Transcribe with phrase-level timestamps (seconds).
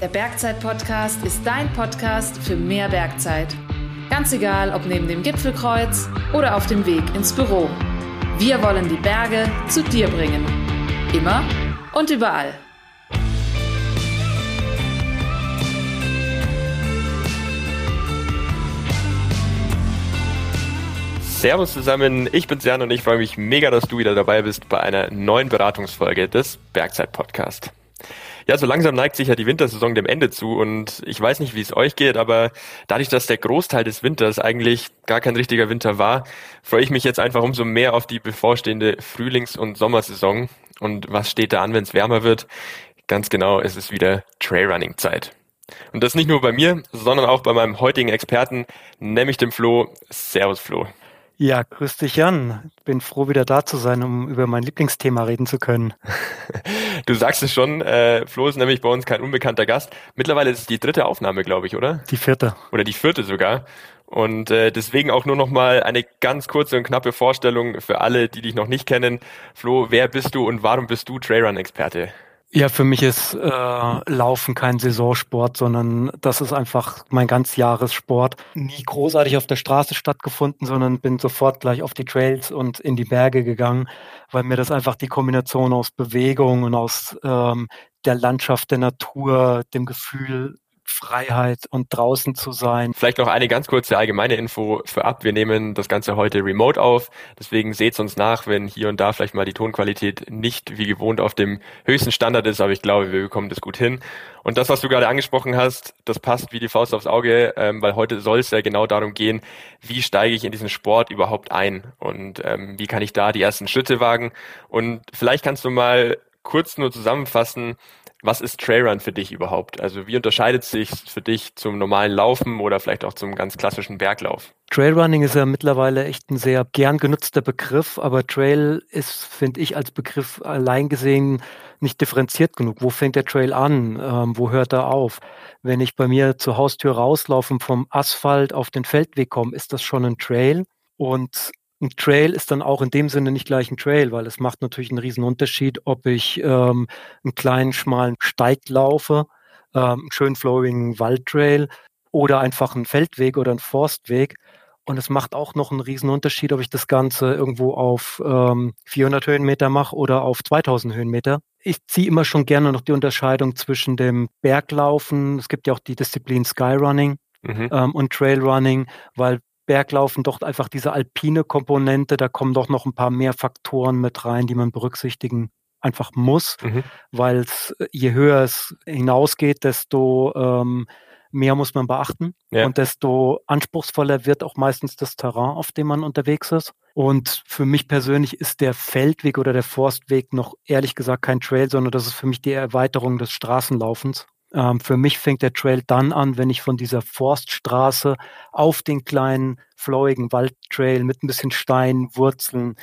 [0.00, 3.48] Der Bergzeit-Podcast ist dein Podcast für mehr Bergzeit.
[4.08, 7.68] Ganz egal, ob neben dem Gipfelkreuz oder auf dem Weg ins Büro.
[8.38, 10.46] Wir wollen die Berge zu dir bringen.
[11.12, 11.42] Immer
[11.94, 12.54] und überall.
[21.22, 24.68] Servus zusammen, ich bin Jan und ich freue mich mega, dass du wieder dabei bist
[24.68, 27.72] bei einer neuen Beratungsfolge des Bergzeit Podcast.
[28.48, 31.54] Ja, so langsam neigt sich ja die Wintersaison dem Ende zu und ich weiß nicht,
[31.54, 32.50] wie es euch geht, aber
[32.86, 36.24] dadurch, dass der Großteil des Winters eigentlich gar kein richtiger Winter war,
[36.62, 40.48] freue ich mich jetzt einfach umso mehr auf die bevorstehende Frühlings- und Sommersaison.
[40.80, 42.46] Und was steht da an, wenn es wärmer wird?
[43.06, 45.32] Ganz genau, es ist wieder Trailrunning-Zeit.
[45.92, 48.64] Und das nicht nur bei mir, sondern auch bei meinem heutigen Experten,
[48.98, 49.92] nämlich dem Flo.
[50.08, 50.86] Servus Flo.
[51.40, 52.72] Ja, grüß dich Jan.
[52.84, 55.94] Bin froh, wieder da zu sein, um über mein Lieblingsthema reden zu können.
[57.06, 59.90] Du sagst es schon, äh, Flo ist nämlich bei uns kein unbekannter Gast.
[60.16, 62.02] Mittlerweile ist es die dritte Aufnahme, glaube ich, oder?
[62.10, 62.56] Die vierte.
[62.72, 63.64] Oder die vierte sogar.
[64.04, 68.28] Und äh, deswegen auch nur noch mal eine ganz kurze und knappe Vorstellung für alle,
[68.28, 69.20] die dich noch nicht kennen.
[69.54, 72.12] Flo, wer bist du und warum bist du Trailrun-Experte?
[72.50, 78.36] Ja, für mich ist äh, Laufen kein Saisonsport, sondern das ist einfach mein ganz Jahressport.
[78.54, 82.96] Nie großartig auf der Straße stattgefunden, sondern bin sofort gleich auf die Trails und in
[82.96, 83.86] die Berge gegangen,
[84.30, 87.68] weil mir das einfach die Kombination aus Bewegung und aus ähm,
[88.06, 90.58] der Landschaft, der Natur, dem Gefühl
[90.90, 92.94] Freiheit und draußen zu sein.
[92.94, 95.22] Vielleicht noch eine ganz kurze allgemeine Info für ab.
[95.22, 97.10] Wir nehmen das Ganze heute remote auf.
[97.38, 101.20] Deswegen seht uns nach, wenn hier und da vielleicht mal die Tonqualität nicht wie gewohnt
[101.20, 102.60] auf dem höchsten Standard ist.
[102.60, 104.00] Aber ich glaube, wir bekommen das gut hin.
[104.42, 107.82] Und das, was du gerade angesprochen hast, das passt wie die Faust aufs Auge, ähm,
[107.82, 109.42] weil heute soll es ja genau darum gehen,
[109.82, 113.42] wie steige ich in diesen Sport überhaupt ein und ähm, wie kann ich da die
[113.42, 114.32] ersten Schritte wagen.
[114.68, 117.76] Und vielleicht kannst du mal kurz nur zusammenfassen,
[118.22, 119.80] was ist Trailrun für dich überhaupt?
[119.80, 123.98] Also wie unterscheidet sich für dich zum normalen Laufen oder vielleicht auch zum ganz klassischen
[123.98, 124.54] Berglauf?
[124.70, 129.76] Trailrunning ist ja mittlerweile echt ein sehr gern genutzter Begriff, aber Trail ist, finde ich,
[129.76, 131.42] als Begriff allein gesehen
[131.80, 132.78] nicht differenziert genug.
[132.80, 134.00] Wo fängt der Trail an?
[134.02, 135.20] Ähm, wo hört er auf?
[135.62, 139.72] Wenn ich bei mir zur Haustür rauslaufe und vom Asphalt auf den Feldweg komme, ist
[139.72, 140.64] das schon ein Trail.
[140.96, 144.40] Und ein Trail ist dann auch in dem Sinne nicht gleich ein Trail, weil es
[144.40, 146.88] macht natürlich einen riesen Unterschied, ob ich ähm,
[147.24, 149.26] einen kleinen, schmalen Steig laufe,
[149.74, 151.68] ähm, einen schön flowing Waldtrail
[152.10, 154.36] oder einfach einen Feldweg oder einen Forstweg.
[154.84, 158.72] Und es macht auch noch einen riesen Unterschied, ob ich das Ganze irgendwo auf ähm,
[158.86, 161.40] 400 Höhenmeter mache oder auf 2000 Höhenmeter.
[161.60, 165.78] Ich ziehe immer schon gerne noch die Unterscheidung zwischen dem Berglaufen, es gibt ja auch
[165.78, 167.68] die Disziplin Skyrunning mhm.
[167.70, 172.94] ähm, und Trailrunning, weil Berglaufen doch einfach diese alpine Komponente, da kommen doch noch ein
[172.94, 176.82] paar mehr Faktoren mit rein, die man berücksichtigen einfach muss, mhm.
[177.12, 177.44] weil
[177.92, 180.86] je höher es hinausgeht, desto ähm,
[181.30, 182.64] mehr muss man beachten ja.
[182.64, 186.72] und desto anspruchsvoller wird auch meistens das Terrain, auf dem man unterwegs ist.
[186.94, 191.70] Und für mich persönlich ist der Feldweg oder der Forstweg noch ehrlich gesagt kein Trail,
[191.70, 194.26] sondern das ist für mich die Erweiterung des Straßenlaufens.
[194.52, 198.16] Ähm, für mich fängt der Trail dann an, wenn ich von dieser Forststraße
[198.52, 202.76] auf den kleinen, flowigen Waldtrail mit ein bisschen Stein, Wurzeln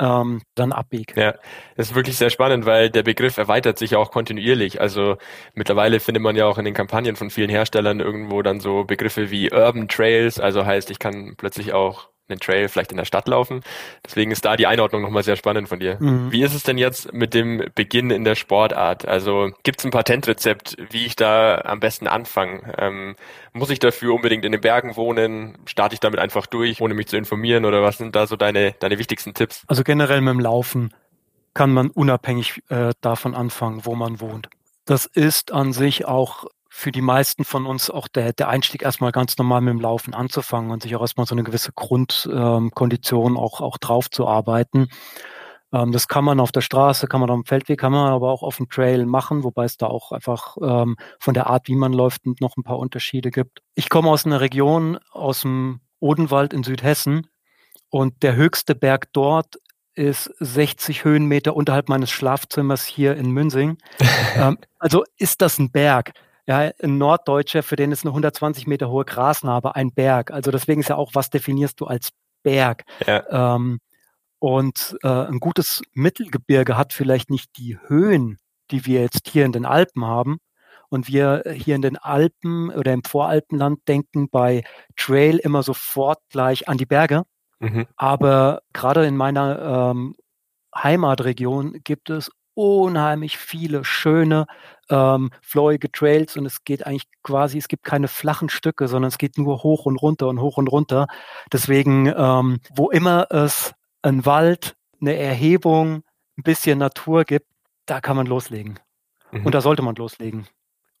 [0.00, 1.20] ähm, dann abbiege.
[1.20, 1.34] Ja,
[1.76, 4.80] das ist wirklich sehr spannend, weil der Begriff erweitert sich auch kontinuierlich.
[4.80, 5.16] Also
[5.54, 9.30] mittlerweile findet man ja auch in den Kampagnen von vielen Herstellern irgendwo dann so Begriffe
[9.30, 13.28] wie Urban Trails, also heißt, ich kann plötzlich auch einen Trail vielleicht in der Stadt
[13.28, 13.62] laufen.
[14.04, 15.96] Deswegen ist da die Einordnung nochmal sehr spannend von dir.
[16.00, 16.30] Mhm.
[16.32, 19.06] Wie ist es denn jetzt mit dem Beginn in der Sportart?
[19.06, 22.74] Also gibt es ein Patentrezept, wie ich da am besten anfange?
[22.78, 23.16] Ähm,
[23.52, 25.58] muss ich dafür unbedingt in den Bergen wohnen?
[25.66, 27.64] Starte ich damit einfach durch, ohne mich zu informieren?
[27.64, 29.64] Oder was sind da so deine, deine wichtigsten Tipps?
[29.66, 30.94] Also generell mit dem Laufen
[31.54, 34.48] kann man unabhängig äh, davon anfangen, wo man wohnt.
[34.84, 39.12] Das ist an sich auch für die meisten von uns auch der, der Einstieg erstmal
[39.12, 43.38] ganz normal mit dem Laufen anzufangen und sich auch erstmal so eine gewisse Grundkondition ähm,
[43.38, 44.88] auch, auch drauf zu arbeiten.
[45.72, 48.42] Ähm, das kann man auf der Straße, kann man am Feldweg, kann man aber auch
[48.42, 51.92] auf dem Trail machen, wobei es da auch einfach ähm, von der Art, wie man
[51.92, 53.62] läuft, noch ein paar Unterschiede gibt.
[53.74, 57.26] Ich komme aus einer Region, aus dem Odenwald in Südhessen
[57.90, 59.56] und der höchste Berg dort
[59.94, 63.78] ist 60 Höhenmeter unterhalb meines Schlafzimmers hier in Münsing.
[64.36, 66.12] ähm, also ist das ein Berg.
[66.48, 70.30] Ja, ein Norddeutscher, für den ist eine 120 Meter hohe Grasnarbe ein Berg.
[70.30, 72.08] Also deswegen ist ja auch, was definierst du als
[72.42, 72.84] Berg?
[73.06, 73.54] Ja.
[73.54, 73.80] Ähm,
[74.38, 78.38] und äh, ein gutes Mittelgebirge hat vielleicht nicht die Höhen,
[78.70, 80.38] die wir jetzt hier in den Alpen haben.
[80.88, 84.64] Und wir hier in den Alpen oder im Voralpenland denken bei
[84.96, 87.24] Trail immer sofort gleich an die Berge.
[87.58, 87.86] Mhm.
[87.96, 90.16] Aber gerade in meiner ähm,
[90.74, 94.46] Heimatregion gibt es unheimlich viele schöne,
[94.90, 99.18] ähm, flowige Trails und es geht eigentlich quasi, es gibt keine flachen Stücke, sondern es
[99.18, 101.06] geht nur hoch und runter und hoch und runter.
[101.52, 106.02] Deswegen, ähm, wo immer es ein Wald, eine Erhebung,
[106.36, 107.46] ein bisschen Natur gibt,
[107.86, 108.80] da kann man loslegen.
[109.30, 109.46] Mhm.
[109.46, 110.48] Und da sollte man loslegen.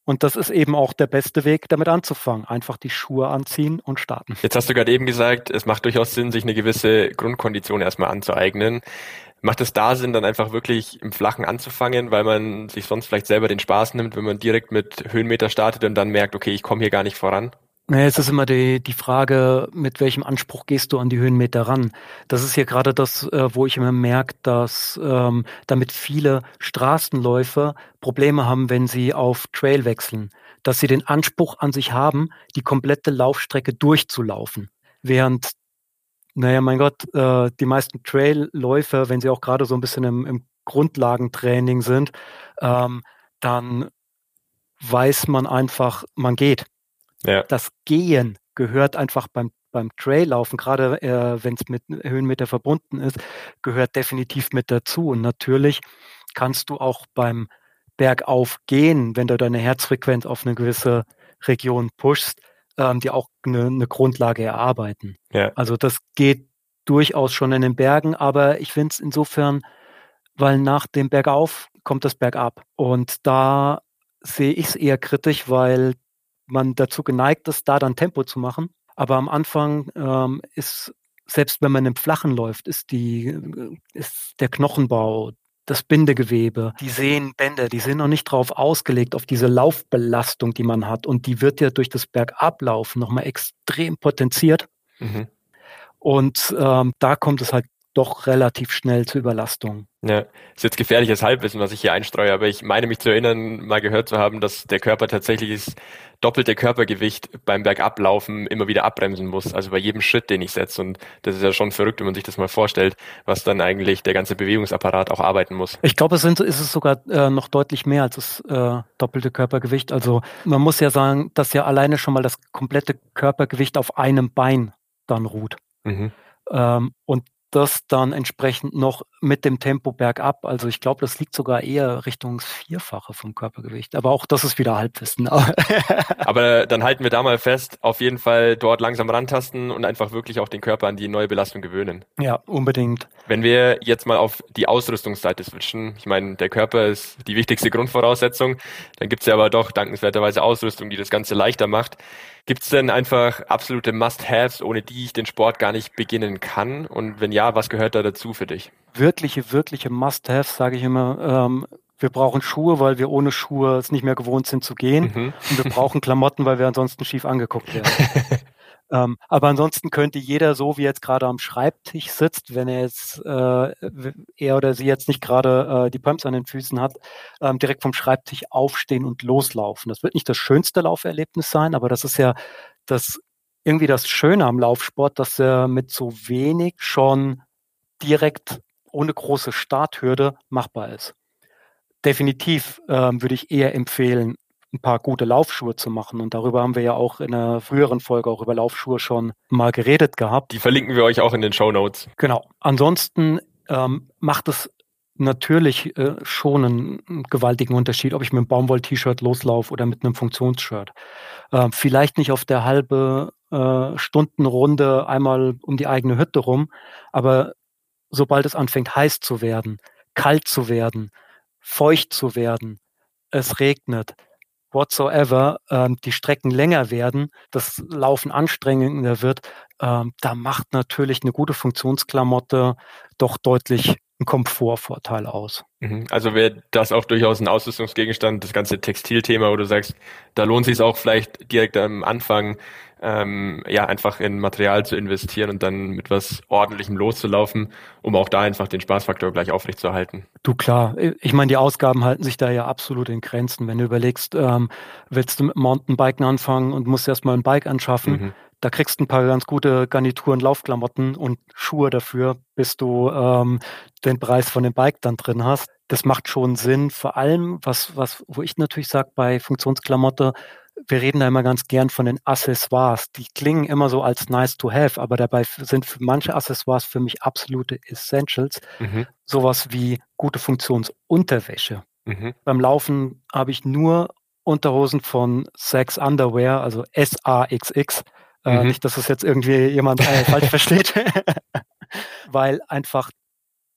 [0.04, 2.46] Und das ist eben auch der beste Weg, damit anzufangen.
[2.46, 4.38] Einfach die Schuhe anziehen und starten.
[4.40, 8.10] Jetzt hast du gerade eben gesagt, es macht durchaus Sinn, sich eine gewisse Grundkondition erstmal
[8.10, 8.80] anzueignen.
[9.40, 13.26] Macht es da Sinn, dann einfach wirklich im Flachen anzufangen, weil man sich sonst vielleicht
[13.26, 16.62] selber den Spaß nimmt, wenn man direkt mit Höhenmeter startet und dann merkt, okay, ich
[16.62, 17.52] komme hier gar nicht voran?
[17.90, 21.62] Naja, es ist immer die, die Frage, mit welchem Anspruch gehst du an die Höhenmeter
[21.62, 21.92] ran?
[22.28, 27.74] Das ist hier gerade das, äh, wo ich immer merke, dass ähm, damit viele Straßenläufer
[28.02, 30.28] Probleme haben, wenn sie auf Trail wechseln,
[30.62, 34.68] dass sie den Anspruch an sich haben, die komplette Laufstrecke durchzulaufen.
[35.00, 35.52] Während,
[36.38, 40.26] naja, mein Gott, äh, die meisten Trailläufer, wenn sie auch gerade so ein bisschen im,
[40.26, 42.10] im Grundlagentraining sind,
[42.60, 43.02] ähm,
[43.40, 43.88] dann
[44.80, 46.66] weiß man einfach, man geht.
[47.24, 47.42] Ja.
[47.42, 53.18] Das Gehen gehört einfach beim beim Traillaufen, gerade äh, wenn es mit Höhenmeter verbunden ist,
[53.60, 55.08] gehört definitiv mit dazu.
[55.08, 55.80] Und natürlich
[56.34, 57.48] kannst du auch beim
[57.98, 61.04] Bergauf gehen, wenn du deine Herzfrequenz auf eine gewisse
[61.46, 62.40] Region pushst,
[62.78, 65.16] ähm, dir auch eine, eine Grundlage erarbeiten.
[65.32, 65.52] Ja.
[65.54, 66.48] Also das geht
[66.84, 69.60] durchaus schon in den Bergen, aber ich finde es insofern,
[70.34, 72.64] weil nach dem Bergauf kommt das Bergab.
[72.76, 73.82] Und da
[74.20, 75.94] sehe ich es eher kritisch, weil
[76.46, 78.70] man dazu geneigt ist, da dann Tempo zu machen.
[78.96, 80.94] Aber am Anfang ähm, ist,
[81.26, 83.38] selbst wenn man im Flachen läuft, ist, die,
[83.92, 85.32] ist der Knochenbau,
[85.70, 90.86] das Bindegewebe, die Sehnenbänder, die sind noch nicht drauf ausgelegt, auf diese Laufbelastung, die man
[90.86, 91.06] hat.
[91.06, 94.68] Und die wird ja durch das Bergablaufen nochmal extrem potenziert.
[94.98, 95.28] Mhm.
[95.98, 97.66] Und ähm, da kommt es halt
[97.98, 99.88] doch relativ schnell zu Überlastung.
[100.06, 100.20] Ja,
[100.54, 103.80] ist jetzt gefährliches Halbwissen, was ich hier einstreue, aber ich meine mich zu erinnern, mal
[103.80, 105.74] gehört zu haben, dass der Körper tatsächlich das
[106.20, 110.80] doppelte Körpergewicht beim Bergablaufen immer wieder abbremsen muss, also bei jedem Schritt, den ich setze.
[110.80, 114.04] Und das ist ja schon verrückt, wenn man sich das mal vorstellt, was dann eigentlich
[114.04, 115.76] der ganze Bewegungsapparat auch arbeiten muss.
[115.82, 119.32] Ich glaube, es sind, ist es sogar äh, noch deutlich mehr als das äh, doppelte
[119.32, 119.90] Körpergewicht.
[119.90, 124.32] Also man muss ja sagen, dass ja alleine schon mal das komplette Körpergewicht auf einem
[124.32, 124.72] Bein
[125.08, 125.56] dann ruht.
[125.82, 126.12] Mhm.
[126.50, 130.44] Ähm, und das dann entsprechend noch mit dem Tempo bergab.
[130.44, 133.96] Also ich glaube, das liegt sogar eher Richtung Vierfache vom Körpergewicht.
[133.96, 135.28] Aber auch das ist wieder Halbwissen.
[136.18, 140.12] Aber dann halten wir da mal fest, auf jeden Fall dort langsam rantasten und einfach
[140.12, 142.04] wirklich auch den Körper an die neue Belastung gewöhnen.
[142.18, 143.08] Ja, unbedingt.
[143.26, 147.70] Wenn wir jetzt mal auf die Ausrüstungsseite switchen, ich meine, der Körper ist die wichtigste
[147.70, 148.56] Grundvoraussetzung,
[148.98, 151.96] dann gibt es ja aber doch dankenswerterweise Ausrüstung, die das Ganze leichter macht.
[152.48, 156.86] Gibt es denn einfach absolute Must-Haves, ohne die ich den Sport gar nicht beginnen kann?
[156.86, 158.72] Und wenn ja, was gehört da dazu für dich?
[158.94, 161.18] Wirkliche, wirkliche Must-Haves, sage ich immer.
[161.20, 161.66] Ähm,
[161.98, 165.12] wir brauchen Schuhe, weil wir ohne Schuhe es nicht mehr gewohnt sind zu gehen.
[165.14, 165.32] Mhm.
[165.50, 167.92] Und wir brauchen Klamotten, weil wir ansonsten schief angeguckt werden.
[168.90, 173.18] Ähm, aber ansonsten könnte jeder so, wie jetzt gerade am Schreibtisch sitzt, wenn er jetzt
[173.24, 173.72] äh,
[174.36, 176.94] er oder sie jetzt nicht gerade äh, die Pumps an den Füßen hat,
[177.40, 179.90] ähm, direkt vom Schreibtisch aufstehen und loslaufen.
[179.90, 182.34] Das wird nicht das schönste Lauferlebnis sein, aber das ist ja
[182.86, 183.20] das
[183.64, 187.42] irgendwie das Schöne am Laufsport, dass er mit so wenig schon
[188.02, 188.60] direkt
[188.90, 191.14] ohne große Starthürde machbar ist.
[192.04, 194.36] Definitiv ähm, würde ich eher empfehlen,
[194.72, 196.20] ein paar gute Laufschuhe zu machen.
[196.20, 199.72] Und darüber haben wir ja auch in einer früheren Folge auch über Laufschuhe schon mal
[199.72, 200.52] geredet gehabt.
[200.52, 202.08] Die verlinken wir euch auch in den Show Notes.
[202.16, 202.44] Genau.
[202.60, 204.70] Ansonsten ähm, macht es
[205.18, 210.14] natürlich äh, schon einen, gewaltigen Unterschied, ob ich mit einem Baumwoll-T-Shirt loslaufe oder mit einem
[210.14, 210.90] Funktionsshirt.
[211.50, 216.70] Äh, vielleicht nicht auf der halbe äh, Stundenrunde einmal um die eigene Hütte rum,
[217.12, 217.54] aber
[218.10, 219.78] sobald es anfängt heiß zu werden,
[220.14, 221.10] kalt zu werden,
[221.60, 222.78] feucht zu werden,
[223.30, 224.14] es regnet,
[224.72, 229.40] whatsoever, ähm, die Strecken länger werden, das Laufen anstrengender wird,
[229.80, 232.76] ähm, da macht natürlich eine gute Funktionsklamotte
[233.16, 235.64] doch deutlich einen Komfortvorteil aus.
[235.80, 236.06] Mhm.
[236.10, 239.94] Also wäre das auch durchaus ein Ausrüstungsgegenstand, das ganze Textilthema, wo du sagst,
[240.34, 242.56] da lohnt sich auch vielleicht direkt am Anfang
[243.02, 248.28] ähm, ja einfach in Material zu investieren und dann mit was ordentlichem loszulaufen, um auch
[248.28, 250.26] da einfach den Spaßfaktor gleich aufrechtzuerhalten.
[250.42, 253.66] Du klar, ich meine, die Ausgaben halten sich da ja absolut in Grenzen.
[253.66, 254.68] Wenn du überlegst, ähm,
[255.10, 258.32] willst du mit Mountainbiken anfangen und musst erstmal ein Bike anschaffen, mhm.
[258.60, 263.60] da kriegst du ein paar ganz gute Garnituren, Laufklamotten und Schuhe dafür, bis du ähm,
[264.04, 265.68] den Preis von dem Bike dann drin hast.
[265.88, 266.90] Das macht schon Sinn.
[266.90, 270.34] Vor allem, was, was, wo ich natürlich sage, bei Funktionsklamotte,
[270.86, 273.10] wir reden da immer ganz gern von den Accessoires.
[273.12, 277.00] Die klingen immer so als nice to have, aber dabei sind für manche Accessoires für
[277.00, 278.60] mich absolute Essentials.
[278.78, 279.06] Mhm.
[279.24, 281.84] Sowas wie gute Funktionsunterwäsche.
[282.04, 282.34] Mhm.
[282.44, 284.08] Beim Laufen habe ich nur
[284.44, 288.02] Unterhosen von Sex Underwear, also S-A-X-X.
[288.44, 288.66] Äh, mhm.
[288.68, 290.94] Nicht, dass das jetzt irgendwie jemand äh, falsch versteht.
[292.28, 293.10] Weil einfach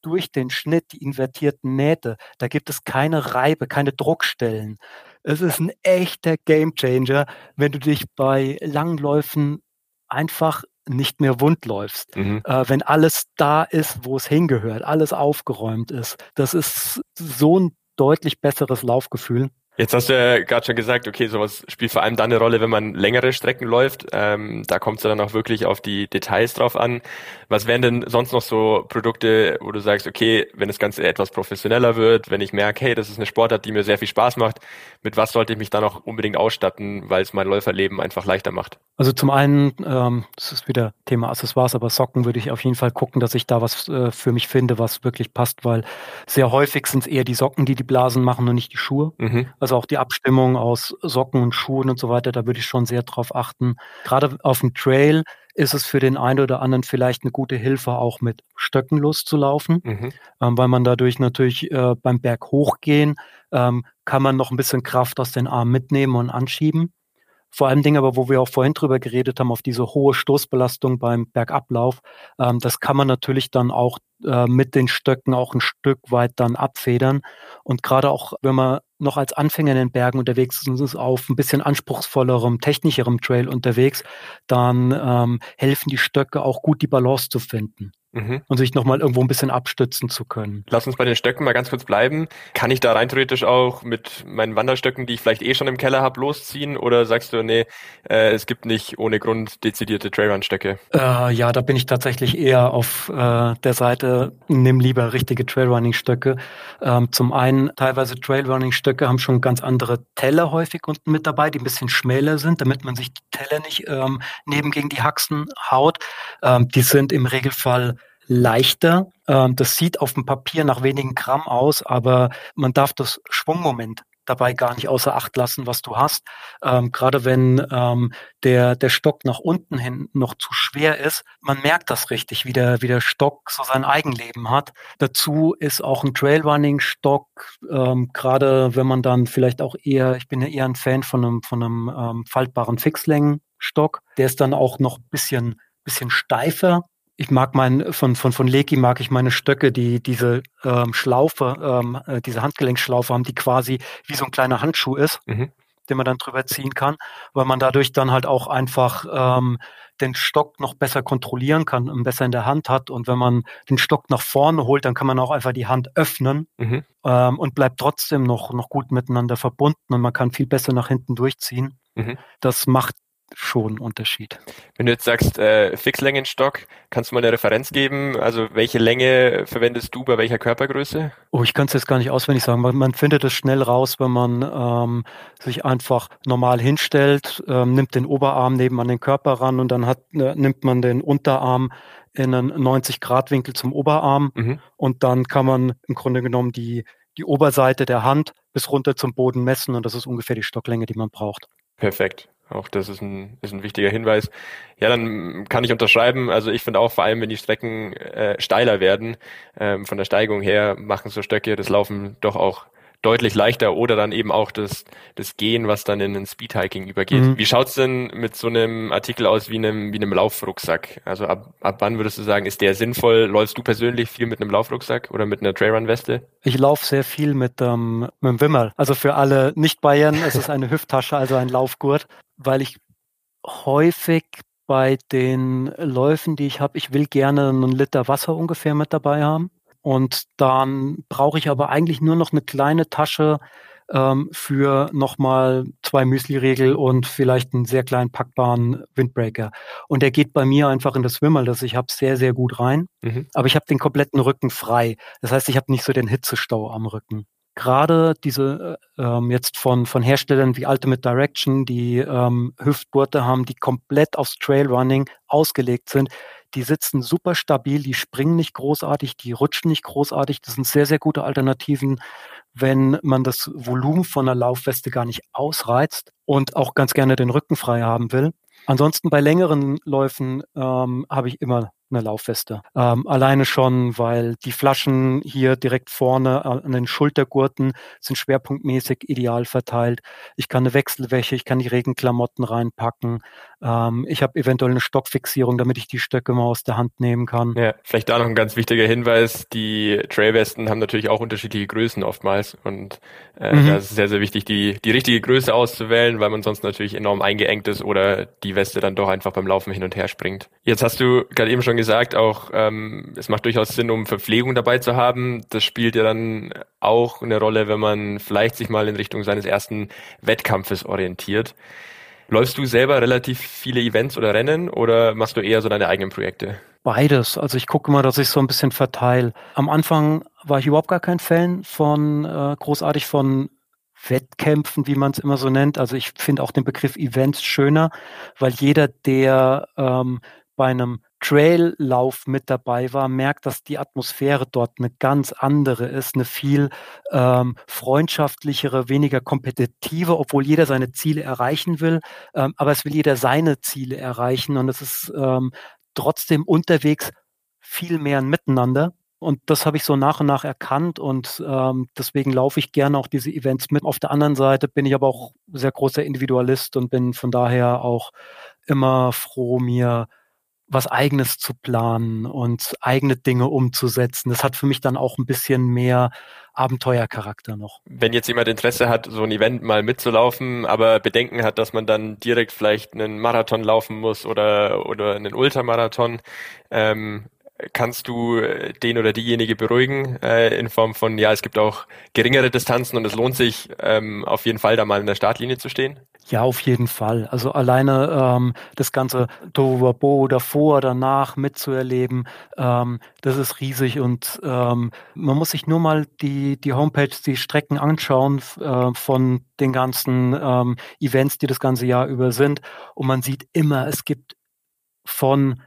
[0.01, 4.77] durch den Schnitt, die invertierten Nähte, da gibt es keine Reibe, keine Druckstellen.
[5.23, 7.25] Es ist ein echter Gamechanger,
[7.55, 9.61] wenn du dich bei Langläufen
[10.07, 12.15] einfach nicht mehr wund läufst.
[12.15, 12.41] Mhm.
[12.43, 16.17] Äh, wenn alles da ist, wo es hingehört, alles aufgeräumt ist.
[16.35, 19.49] Das ist so ein deutlich besseres Laufgefühl.
[19.77, 22.59] Jetzt hast du ja gerade schon gesagt, okay, sowas spielt vor allem dann eine Rolle,
[22.59, 24.05] wenn man längere Strecken läuft.
[24.11, 27.01] Ähm, da kommt es ja dann auch wirklich auf die Details drauf an.
[27.47, 31.31] Was wären denn sonst noch so Produkte, wo du sagst, okay, wenn das Ganze etwas
[31.31, 34.35] professioneller wird, wenn ich merke, hey, das ist eine Sportart, die mir sehr viel Spaß
[34.35, 34.59] macht,
[35.03, 38.51] mit was sollte ich mich dann auch unbedingt ausstatten, weil es mein Läuferleben einfach leichter
[38.51, 38.77] macht?
[38.97, 42.75] Also zum einen, ähm, das ist wieder Thema Accessoires, aber Socken würde ich auf jeden
[42.75, 45.85] Fall gucken, dass ich da was äh, für mich finde, was wirklich passt, weil
[46.27, 49.13] sehr häufig sind es eher die Socken, die die Blasen machen und nicht die Schuhe.
[49.17, 49.47] Mhm.
[49.61, 52.85] Also auch die Abstimmung aus Socken und Schuhen und so weiter, da würde ich schon
[52.85, 53.75] sehr drauf achten.
[54.03, 57.91] Gerade auf dem Trail ist es für den einen oder anderen vielleicht eine gute Hilfe,
[57.91, 60.11] auch mit Stöcken loszulaufen, mhm.
[60.41, 63.15] ähm, weil man dadurch natürlich äh, beim Berg hochgehen
[63.51, 66.91] ähm, kann man noch ein bisschen Kraft aus den Armen mitnehmen und anschieben.
[67.53, 70.99] Vor allem Dinge, aber wo wir auch vorhin drüber geredet haben, auf diese hohe Stoßbelastung
[70.99, 71.99] beim Bergablauf,
[72.39, 76.31] ähm, das kann man natürlich dann auch äh, mit den Stöcken auch ein Stück weit
[76.37, 77.21] dann abfedern.
[77.63, 81.35] Und gerade auch, wenn man noch als Anfänger in den Bergen unterwegs ist, auf ein
[81.35, 84.03] bisschen anspruchsvollerem, technischerem Trail unterwegs,
[84.47, 88.41] dann ähm, helfen die Stöcke auch gut, die Balance zu finden mhm.
[88.47, 90.65] und sich nochmal irgendwo ein bisschen abstützen zu können.
[90.69, 92.27] Lass uns bei den Stöcken mal ganz kurz bleiben.
[92.53, 95.77] Kann ich da rein theoretisch auch mit meinen Wanderstöcken, die ich vielleicht eh schon im
[95.77, 96.77] Keller habe, losziehen?
[96.77, 97.65] Oder sagst du, nee,
[98.09, 100.79] äh, es gibt nicht ohne Grund dezidierte Trailrun-Stöcke?
[100.93, 106.37] Äh, ja, da bin ich tatsächlich eher auf äh, der Seite, nimm lieber richtige Trailrunning-Stöcke.
[106.81, 111.59] Ähm, zum einen, teilweise Trailrunning-Stöcke haben schon ganz andere Teller häufig unten mit dabei, die
[111.59, 115.45] ein bisschen schmäler sind, damit man sich die Teller nicht ähm, neben gegen die Haxen
[115.69, 115.97] haut.
[116.43, 117.95] Ähm, die sind im Regelfall
[118.27, 119.07] leichter.
[119.27, 124.03] Ähm, das sieht auf dem Papier nach wenigen Gramm aus, aber man darf das Schwungmoment
[124.25, 126.23] dabei gar nicht außer Acht lassen, was du hast.
[126.63, 128.13] Ähm, Gerade wenn ähm,
[128.43, 132.53] der, der Stock nach unten hin noch zu schwer ist, man merkt das richtig, wie
[132.53, 134.73] der, wie der Stock so sein Eigenleben hat.
[134.99, 137.27] Dazu ist auch ein Trailrunning-Stock,
[137.69, 141.25] ähm, gerade wenn man dann vielleicht auch eher, ich bin ja eher ein Fan von
[141.25, 146.85] einem, von einem ähm, faltbaren Fixlängenstock, der ist dann auch noch ein bisschen, bisschen steifer
[147.21, 151.55] ich mag mein, von, von, von Leki mag ich meine Stöcke, die diese ähm, Schlaufe,
[151.61, 155.51] ähm, äh, diese Handgelenkschlaufe haben, die quasi wie so ein kleiner Handschuh ist, mhm.
[155.87, 156.95] den man dann drüber ziehen kann,
[157.33, 159.59] weil man dadurch dann halt auch einfach ähm,
[160.01, 162.89] den Stock noch besser kontrollieren kann und besser in der Hand hat.
[162.89, 165.95] Und wenn man den Stock nach vorne holt, dann kann man auch einfach die Hand
[165.95, 166.83] öffnen mhm.
[167.05, 170.87] ähm, und bleibt trotzdem noch, noch gut miteinander verbunden und man kann viel besser nach
[170.87, 171.77] hinten durchziehen.
[171.93, 172.17] Mhm.
[172.39, 172.95] Das macht
[173.33, 174.39] schon Unterschied.
[174.77, 178.19] Wenn du jetzt sagst, äh, Fixlängenstock, kannst du mal eine Referenz geben?
[178.19, 181.11] Also welche Länge verwendest du bei welcher Körpergröße?
[181.31, 182.61] Oh, ich kann es jetzt gar nicht auswendig sagen.
[182.61, 185.03] Man, man findet es schnell raus, wenn man ähm,
[185.39, 189.85] sich einfach normal hinstellt, ähm, nimmt den Oberarm neben an den Körper ran und dann
[189.85, 191.71] hat, äh, nimmt man den Unterarm
[192.13, 194.59] in einen 90-Grad-Winkel zum Oberarm mhm.
[194.75, 196.83] und dann kann man im Grunde genommen die,
[197.17, 200.85] die Oberseite der Hand bis runter zum Boden messen und das ist ungefähr die Stocklänge,
[200.85, 201.47] die man braucht.
[201.77, 202.29] Perfekt.
[202.51, 204.29] Auch das ist ein, ist ein wichtiger Hinweis.
[204.79, 206.29] Ja, dann kann ich unterschreiben.
[206.29, 209.17] Also ich finde auch, vor allem wenn die Strecken äh, steiler werden,
[209.59, 212.65] ähm, von der Steigung her, machen so Stöcke das Laufen doch auch
[213.01, 217.21] deutlich leichter oder dann eben auch das, das Gehen, was dann in den Speedhiking übergeht.
[217.21, 217.37] Mhm.
[217.37, 221.01] Wie schaut's denn mit so einem Artikel aus wie einem, wie einem Laufrucksack?
[221.05, 223.25] Also ab, ab wann würdest du sagen, ist der sinnvoll?
[223.25, 226.27] Läufst du persönlich viel mit einem Laufrucksack oder mit einer Trailrun-Weste?
[226.43, 228.71] Ich laufe sehr viel mit, ähm, mit dem Wimmer.
[228.77, 232.77] Also für alle Nicht-Bayern, es ist eine Hüfttasche, also ein Laufgurt, weil ich
[233.45, 234.23] häufig
[234.67, 239.23] bei den Läufen, die ich habe, ich will gerne einen Liter Wasser ungefähr mit dabei
[239.23, 239.49] haben.
[239.81, 243.39] Und dann brauche ich aber eigentlich nur noch eine kleine Tasche
[243.91, 249.51] ähm, für nochmal zwei Müsli-Regel und vielleicht einen sehr kleinen packbaren Windbreaker.
[249.87, 252.59] Und der geht bei mir einfach in das Wimmerl, das ich habe sehr, sehr gut
[252.59, 252.87] rein.
[253.01, 253.27] Mhm.
[253.33, 254.97] Aber ich habe den kompletten Rücken frei.
[255.21, 259.57] Das heißt, ich habe nicht so den Hitzestau am Rücken gerade diese äh, ähm, jetzt
[259.57, 265.89] von, von Herstellern wie Ultimate Direction, die ähm, Hüftgurte haben, die komplett aufs Trailrunning ausgelegt
[265.89, 266.09] sind,
[266.51, 270.41] die sitzen super stabil, die springen nicht großartig, die rutschen nicht großartig.
[270.41, 271.99] Das sind sehr, sehr gute Alternativen
[272.53, 277.29] wenn man das Volumen von einer Laufweste gar nicht ausreizt und auch ganz gerne den
[277.29, 278.31] Rücken frei haben will.
[278.65, 282.61] Ansonsten bei längeren Läufen ähm, habe ich immer eine Laufweste.
[282.75, 289.45] Ähm, alleine schon, weil die Flaschen hier direkt vorne an den Schultergurten sind schwerpunktmäßig ideal
[289.45, 290.01] verteilt.
[290.35, 293.19] Ich kann eine Wechselwäsche, ich kann die Regenklamotten reinpacken.
[293.61, 297.25] Ähm, ich habe eventuell eine Stockfixierung, damit ich die Stöcke mal aus der Hand nehmen
[297.25, 297.53] kann.
[297.55, 299.47] Ja, vielleicht da noch ein ganz wichtiger Hinweis.
[299.53, 302.99] Die Trailwesten haben natürlich auch unterschiedliche Größen oftmals und
[303.39, 303.67] äh, mhm.
[303.67, 306.95] da ist es sehr, sehr wichtig, die, die richtige Größe auszuwählen, weil man sonst natürlich
[306.95, 310.49] enorm eingeengt ist oder die Weste dann doch einfach beim Laufen hin und her springt.
[310.63, 314.53] Jetzt hast du gerade eben schon gesagt, auch ähm, es macht durchaus Sinn, um Verpflegung
[314.53, 315.41] dabei zu haben.
[315.49, 319.45] Das spielt ja dann auch eine Rolle, wenn man vielleicht sich mal in Richtung seines
[319.45, 319.89] ersten
[320.21, 321.55] Wettkampfes orientiert.
[322.27, 326.11] Läufst du selber relativ viele Events oder Rennen oder machst du eher so deine eigenen
[326.11, 326.59] Projekte?
[326.83, 327.37] Beides.
[327.37, 329.33] Also ich gucke mal, dass ich so ein bisschen verteile.
[329.55, 333.49] Am Anfang war ich überhaupt gar kein Fan von äh, großartig von
[334.07, 335.77] Wettkämpfen, wie man es immer so nennt.
[335.77, 337.89] Also ich finde auch den Begriff Events schöner,
[338.39, 340.21] weil jeder, der ähm,
[340.55, 346.15] bei einem Traillauf mit dabei war, merkt, dass die Atmosphäre dort eine ganz andere ist,
[346.15, 346.69] eine viel
[347.11, 351.99] ähm, freundschaftlichere, weniger kompetitive, obwohl jeder seine Ziele erreichen will.
[352.33, 355.51] Ähm, aber es will jeder seine Ziele erreichen und es ist ähm,
[355.93, 357.11] trotzdem unterwegs
[357.59, 358.93] viel mehr ein Miteinander.
[359.19, 362.97] Und das habe ich so nach und nach erkannt und ähm, deswegen laufe ich gerne
[362.97, 363.83] auch diese Events mit.
[363.83, 367.83] Auf der anderen Seite bin ich aber auch sehr großer Individualist und bin von daher
[367.83, 368.09] auch
[368.65, 370.07] immer froh, mir
[370.71, 374.29] was eigenes zu planen und eigene Dinge umzusetzen.
[374.29, 376.11] Das hat für mich dann auch ein bisschen mehr
[376.53, 377.79] Abenteuercharakter noch.
[377.85, 381.85] Wenn jetzt jemand Interesse hat, so ein Event mal mitzulaufen, aber Bedenken hat, dass man
[381.85, 386.21] dann direkt vielleicht einen Marathon laufen muss oder, oder einen Ultramarathon,
[386.69, 387.25] ähm,
[387.73, 391.85] kannst du äh, den oder diejenige beruhigen äh, in Form von, ja, es gibt auch
[392.13, 395.57] geringere Distanzen und es lohnt sich ähm, auf jeden Fall da mal in der Startlinie
[395.57, 395.99] zu stehen?
[396.27, 397.27] Ja, auf jeden Fall.
[397.27, 402.27] Also alleine ähm, das ganze Tohuwabo davor, danach mitzuerleben,
[402.57, 407.35] ähm, das ist riesig und ähm, man muss sich nur mal die, die Homepage, die
[407.35, 412.61] Strecken anschauen äh, von den ganzen ähm, Events, die das ganze Jahr über sind
[412.95, 414.35] und man sieht immer, es gibt
[415.03, 415.61] von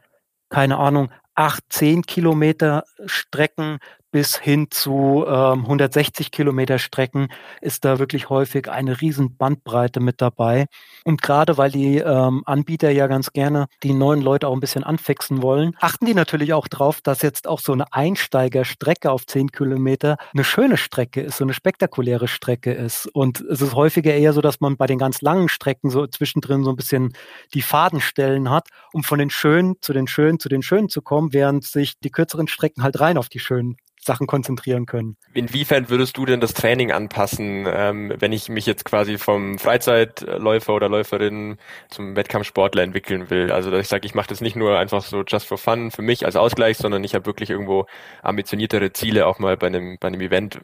[0.55, 3.79] keine Ahnung, acht, zehn Kilometer Strecken
[4.15, 7.27] bis hin zu ähm, 160 Kilometer Strecken
[7.61, 10.67] ist da wirklich häufig eine riesen Bandbreite mit dabei.
[11.03, 14.85] Und gerade weil die ähm, Anbieter ja ganz gerne die neuen Leute auch ein bisschen
[14.85, 19.51] anfixen wollen, achten die natürlich auch drauf, dass jetzt auch so eine Einsteigerstrecke auf 10
[19.51, 23.09] Kilometer eine schöne Strecke ist, so eine spektakuläre Strecke ist.
[23.15, 26.63] Und es ist häufiger eher so, dass man bei den ganz langen Strecken so zwischendrin
[26.63, 27.15] so ein bisschen
[27.53, 31.33] die Fadenstellen hat, um von den schönen zu den schönen zu den schönen zu kommen,
[31.33, 35.17] während sich die kürzeren Strecken halt rein auf die schönen Sachen konzentrieren können.
[35.33, 40.75] Inwiefern würdest du denn das Training anpassen, ähm, wenn ich mich jetzt quasi vom Freizeitläufer
[40.75, 41.57] oder Läuferin
[41.89, 43.51] zum Wettkampfsportler entwickeln will?
[43.51, 46.03] Also dass ich sage, ich mache das nicht nur einfach so just for fun für
[46.03, 47.87] mich als Ausgleich, sondern ich habe wirklich irgendwo
[48.23, 50.61] ambitioniertere Ziele, auch mal bei einem, bei einem Event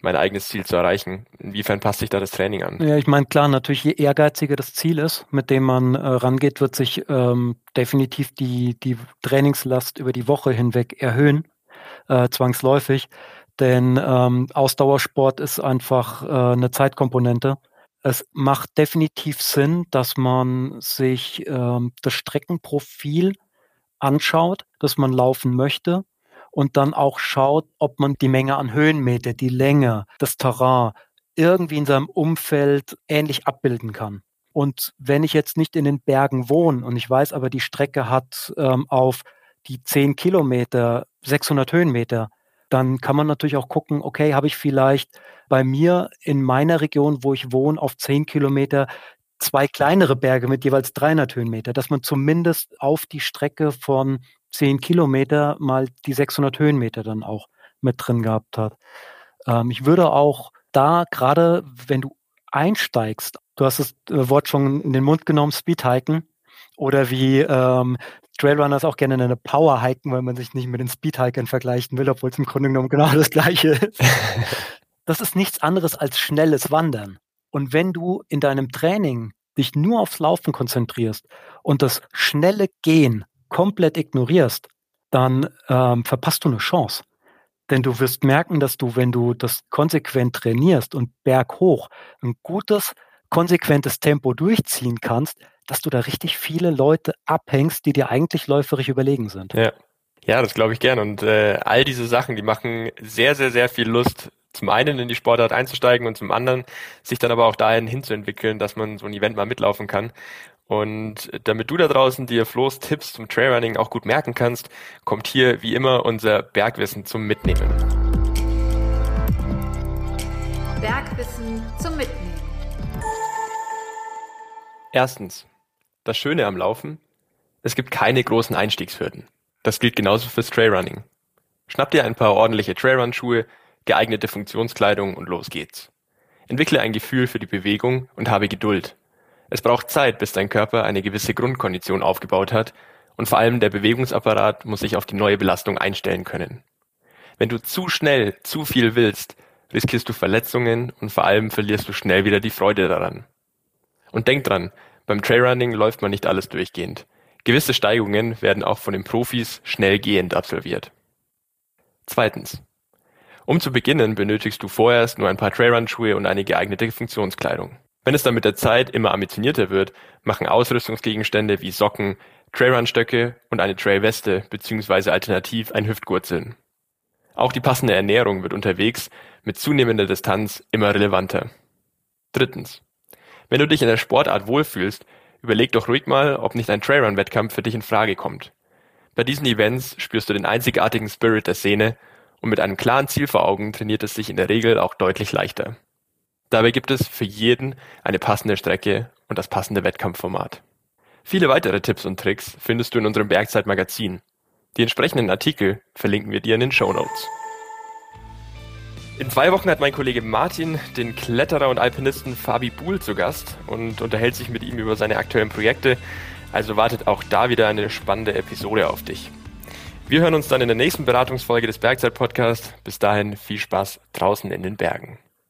[0.00, 1.26] mein eigenes Ziel zu erreichen.
[1.38, 2.78] Inwiefern passt sich da das Training an?
[2.80, 6.60] Ja, ich meine, klar, natürlich je ehrgeiziger das Ziel ist, mit dem man äh, rangeht,
[6.60, 11.44] wird sich ähm, definitiv die, die Trainingslast über die Woche hinweg erhöhen
[12.08, 13.08] äh, zwangsläufig,
[13.60, 17.56] denn ähm, Ausdauersport ist einfach äh, eine Zeitkomponente.
[18.02, 23.34] Es macht definitiv Sinn, dass man sich ähm, das Streckenprofil
[23.98, 26.04] anschaut, das man laufen möchte
[26.50, 30.92] und dann auch schaut, ob man die Menge an Höhenmeter, die Länge, das Terrain
[31.36, 34.22] irgendwie in seinem Umfeld ähnlich abbilden kann.
[34.52, 38.08] Und wenn ich jetzt nicht in den Bergen wohne und ich weiß aber, die Strecke
[38.08, 39.22] hat ähm, auf
[39.66, 42.30] die 10 Kilometer, 600 Höhenmeter,
[42.70, 47.22] dann kann man natürlich auch gucken, okay, habe ich vielleicht bei mir in meiner Region,
[47.22, 48.88] wo ich wohne, auf 10 Kilometer
[49.38, 54.20] zwei kleinere Berge mit jeweils 300 Höhenmeter, dass man zumindest auf die Strecke von
[54.52, 57.46] 10 Kilometer mal die 600 Höhenmeter dann auch
[57.80, 58.76] mit drin gehabt hat.
[59.46, 62.16] Ähm, ich würde auch da gerade, wenn du
[62.50, 66.28] einsteigst, du hast das äh, Wort schon in den Mund genommen, Speedhiken,
[66.76, 67.96] oder wie ähm,
[68.38, 72.08] Trailrunners auch gerne eine Power hiken, weil man sich nicht mit den Speedhikern vergleichen will,
[72.08, 74.00] obwohl es im Grunde genommen genau das gleiche ist.
[75.04, 77.18] das ist nichts anderes als schnelles Wandern.
[77.50, 81.26] Und wenn du in deinem Training dich nur aufs Laufen konzentrierst
[81.62, 84.66] und das schnelle Gehen komplett ignorierst,
[85.10, 87.04] dann ähm, verpasst du eine Chance.
[87.70, 91.88] Denn du wirst merken, dass du, wenn du das konsequent trainierst und berghoch
[92.20, 92.92] ein gutes,
[93.34, 98.88] konsequentes Tempo durchziehen kannst, dass du da richtig viele Leute abhängst, die dir eigentlich läuferisch
[98.88, 99.54] überlegen sind.
[99.54, 99.72] Ja.
[100.26, 100.98] Ja, das glaube ich gern.
[101.00, 105.08] Und äh, all diese Sachen, die machen sehr, sehr, sehr viel Lust, zum einen in
[105.08, 106.64] die Sportart einzusteigen und zum anderen
[107.02, 110.12] sich dann aber auch dahin hinzuentwickeln, dass man so ein Event mal mitlaufen kann.
[110.66, 114.70] Und damit du da draußen dir Flo's Tipps zum Trailrunning auch gut merken kannst,
[115.04, 118.03] kommt hier wie immer unser Bergwissen zum Mitnehmen.
[124.94, 125.44] Erstens.
[126.04, 127.00] Das Schöne am Laufen.
[127.64, 129.26] Es gibt keine großen Einstiegshürden.
[129.64, 131.02] Das gilt genauso fürs Trailrunning.
[131.66, 133.44] Schnapp dir ein paar ordentliche Trailrun-Schuhe,
[133.86, 135.90] geeignete Funktionskleidung und los geht's.
[136.46, 138.94] Entwickle ein Gefühl für die Bewegung und habe Geduld.
[139.50, 142.72] Es braucht Zeit, bis dein Körper eine gewisse Grundkondition aufgebaut hat
[143.16, 146.62] und vor allem der Bewegungsapparat muss sich auf die neue Belastung einstellen können.
[147.36, 149.34] Wenn du zu schnell zu viel willst,
[149.72, 153.24] riskierst du Verletzungen und vor allem verlierst du schnell wieder die Freude daran.
[154.14, 154.70] Und denk dran,
[155.06, 157.04] beim Trailrunning läuft man nicht alles durchgehend.
[157.42, 160.92] Gewisse Steigungen werden auch von den Profis schnell gehend absolviert.
[162.06, 162.62] Zweitens.
[163.44, 167.76] Um zu beginnen, benötigst du vorerst nur ein paar Trailrun-Schuhe und eine geeignete Funktionskleidung.
[168.04, 172.16] Wenn es dann mit der Zeit immer ambitionierter wird, machen Ausrüstungsgegenstände wie Socken,
[172.52, 175.10] Trailrun-Stöcke und eine Trailweste bzw.
[175.10, 176.54] alternativ ein Hüftgurt Sinn.
[177.34, 179.10] Auch die passende Ernährung wird unterwegs
[179.42, 181.50] mit zunehmender Distanz immer relevanter.
[182.30, 182.80] Drittens.
[183.48, 185.04] Wenn du dich in der Sportart wohlfühlst,
[185.44, 188.54] Überleg doch ruhig mal, ob nicht ein Trailrun-Wettkampf für dich in Frage kommt.
[189.14, 191.98] Bei diesen Events spürst du den einzigartigen Spirit der Szene
[192.40, 195.32] und mit einem klaren Ziel vor Augen trainiert es sich in der Regel auch deutlich
[195.32, 195.76] leichter.
[196.48, 200.62] Dabei gibt es für jeden eine passende Strecke und das passende Wettkampfformat.
[201.24, 204.22] Viele weitere Tipps und Tricks findest du in unserem Bergzeit-Magazin.
[204.78, 207.28] Die entsprechenden Artikel verlinken wir dir in den Show Notes.
[209.16, 213.56] In zwei Wochen hat mein Kollege Martin den Kletterer und Alpinisten Fabi Buhl zu Gast
[213.68, 215.96] und unterhält sich mit ihm über seine aktuellen Projekte.
[216.52, 219.30] Also wartet auch da wieder eine spannende Episode auf dich.
[220.08, 222.74] Wir hören uns dann in der nächsten Beratungsfolge des Bergzeit Podcasts.
[222.82, 225.18] Bis dahin viel Spaß draußen in den Bergen.